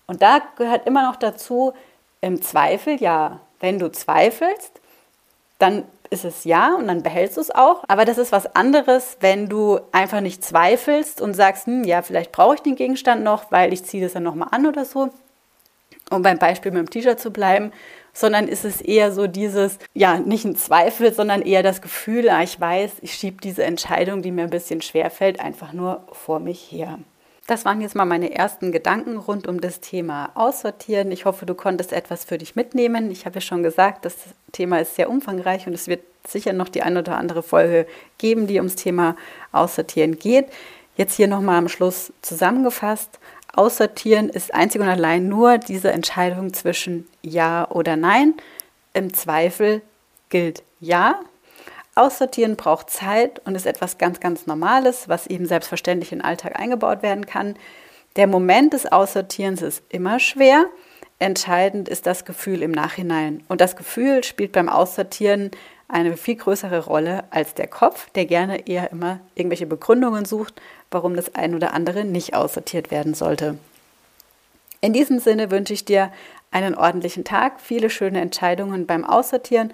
Und 0.07 0.21
da 0.21 0.41
gehört 0.57 0.87
immer 0.87 1.07
noch 1.07 1.15
dazu, 1.15 1.73
im 2.21 2.41
Zweifel, 2.41 3.01
ja, 3.01 3.39
wenn 3.59 3.79
du 3.79 3.91
zweifelst, 3.91 4.79
dann 5.57 5.85
ist 6.11 6.25
es 6.25 6.43
ja 6.43 6.75
und 6.75 6.87
dann 6.87 7.01
behältst 7.01 7.37
du 7.37 7.41
es 7.41 7.49
auch. 7.49 7.83
Aber 7.87 8.05
das 8.05 8.19
ist 8.19 8.31
was 8.31 8.55
anderes, 8.55 9.17
wenn 9.21 9.47
du 9.47 9.79
einfach 9.91 10.21
nicht 10.21 10.43
zweifelst 10.43 11.21
und 11.21 11.33
sagst, 11.33 11.65
hm, 11.65 11.83
ja, 11.85 12.01
vielleicht 12.03 12.31
brauche 12.31 12.55
ich 12.55 12.61
den 12.61 12.75
Gegenstand 12.75 13.23
noch, 13.23 13.51
weil 13.51 13.73
ich 13.73 13.85
ziehe 13.85 14.03
das 14.03 14.13
dann 14.13 14.23
nochmal 14.23 14.49
an 14.51 14.67
oder 14.67 14.85
so. 14.85 15.09
Um 16.11 16.21
beim 16.21 16.37
Beispiel 16.37 16.71
mit 16.71 16.79
dem 16.79 16.89
T-Shirt 16.89 17.19
zu 17.19 17.31
bleiben, 17.31 17.71
sondern 18.13 18.49
ist 18.49 18.65
es 18.65 18.81
eher 18.81 19.13
so 19.13 19.27
dieses, 19.27 19.79
ja, 19.93 20.19
nicht 20.19 20.43
ein 20.43 20.57
Zweifel, 20.57 21.13
sondern 21.13 21.41
eher 21.41 21.63
das 21.63 21.81
Gefühl, 21.81 22.29
ah, 22.29 22.43
ich 22.43 22.59
weiß, 22.59 22.91
ich 23.01 23.13
schiebe 23.13 23.39
diese 23.41 23.63
Entscheidung, 23.63 24.21
die 24.21 24.31
mir 24.31 24.43
ein 24.43 24.49
bisschen 24.49 24.81
schwer 24.81 25.09
fällt, 25.09 25.39
einfach 25.39 25.71
nur 25.71 26.03
vor 26.11 26.41
mich 26.41 26.71
her. 26.71 26.99
Das 27.51 27.65
waren 27.65 27.81
jetzt 27.81 27.95
mal 27.95 28.05
meine 28.05 28.33
ersten 28.33 28.71
Gedanken 28.71 29.17
rund 29.17 29.45
um 29.45 29.59
das 29.59 29.81
Thema 29.81 30.31
Aussortieren. 30.35 31.11
Ich 31.11 31.25
hoffe, 31.25 31.45
du 31.45 31.53
konntest 31.53 31.91
etwas 31.91 32.23
für 32.23 32.37
dich 32.37 32.55
mitnehmen. 32.55 33.11
Ich 33.11 33.25
habe 33.25 33.35
ja 33.35 33.41
schon 33.41 33.61
gesagt, 33.61 34.05
das 34.05 34.15
Thema 34.53 34.79
ist 34.79 34.95
sehr 34.95 35.09
umfangreich 35.09 35.67
und 35.67 35.73
es 35.73 35.89
wird 35.89 35.99
sicher 36.25 36.53
noch 36.53 36.69
die 36.69 36.81
eine 36.81 36.99
oder 36.99 37.17
andere 37.17 37.43
Folge 37.43 37.87
geben, 38.19 38.47
die 38.47 38.55
ums 38.55 38.75
Thema 38.75 39.17
Aussortieren 39.51 40.17
geht. 40.17 40.45
Jetzt 40.95 41.15
hier 41.15 41.27
nochmal 41.27 41.57
am 41.57 41.67
Schluss 41.67 42.13
zusammengefasst. 42.21 43.19
Aussortieren 43.53 44.29
ist 44.29 44.53
einzig 44.53 44.79
und 44.79 44.87
allein 44.87 45.27
nur 45.27 45.57
diese 45.57 45.91
Entscheidung 45.91 46.53
zwischen 46.53 47.05
Ja 47.21 47.69
oder 47.69 47.97
Nein. 47.97 48.35
Im 48.93 49.13
Zweifel 49.13 49.81
gilt 50.29 50.63
Ja. 50.79 51.19
Aussortieren 51.95 52.55
braucht 52.55 52.89
Zeit 52.89 53.41
und 53.45 53.55
ist 53.55 53.65
etwas 53.65 53.97
ganz, 53.97 54.19
ganz 54.19 54.47
Normales, 54.47 55.09
was 55.09 55.27
eben 55.27 55.45
selbstverständlich 55.45 56.11
in 56.11 56.19
den 56.19 56.25
Alltag 56.25 56.57
eingebaut 56.59 57.03
werden 57.03 57.25
kann. 57.25 57.55
Der 58.15 58.27
Moment 58.27 58.73
des 58.73 58.89
Aussortierens 58.89 59.61
ist 59.61 59.83
immer 59.89 60.19
schwer. 60.19 60.65
Entscheidend 61.19 61.89
ist 61.89 62.07
das 62.07 62.25
Gefühl 62.25 62.61
im 62.63 62.71
Nachhinein. 62.71 63.43
Und 63.47 63.61
das 63.61 63.75
Gefühl 63.75 64.23
spielt 64.23 64.53
beim 64.53 64.69
Aussortieren 64.69 65.51
eine 65.89 66.15
viel 66.15 66.35
größere 66.35 66.85
Rolle 66.85 67.25
als 67.29 67.53
der 67.53 67.67
Kopf, 67.67 68.09
der 68.11 68.25
gerne 68.25 68.67
eher 68.67 68.91
immer 68.91 69.19
irgendwelche 69.35 69.65
Begründungen 69.65 70.23
sucht, 70.23 70.61
warum 70.89 71.15
das 71.15 71.35
ein 71.35 71.53
oder 71.53 71.73
andere 71.73 72.05
nicht 72.05 72.33
aussortiert 72.33 72.91
werden 72.91 73.13
sollte. 73.13 73.57
In 74.79 74.93
diesem 74.93 75.19
Sinne 75.19 75.51
wünsche 75.51 75.73
ich 75.73 75.85
dir 75.85 76.11
einen 76.49 76.75
ordentlichen 76.75 77.23
Tag, 77.23 77.59
viele 77.59 77.89
schöne 77.89 78.19
Entscheidungen 78.19 78.87
beim 78.87 79.05
Aussortieren 79.05 79.73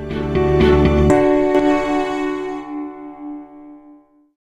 Bye. 0.13 0.50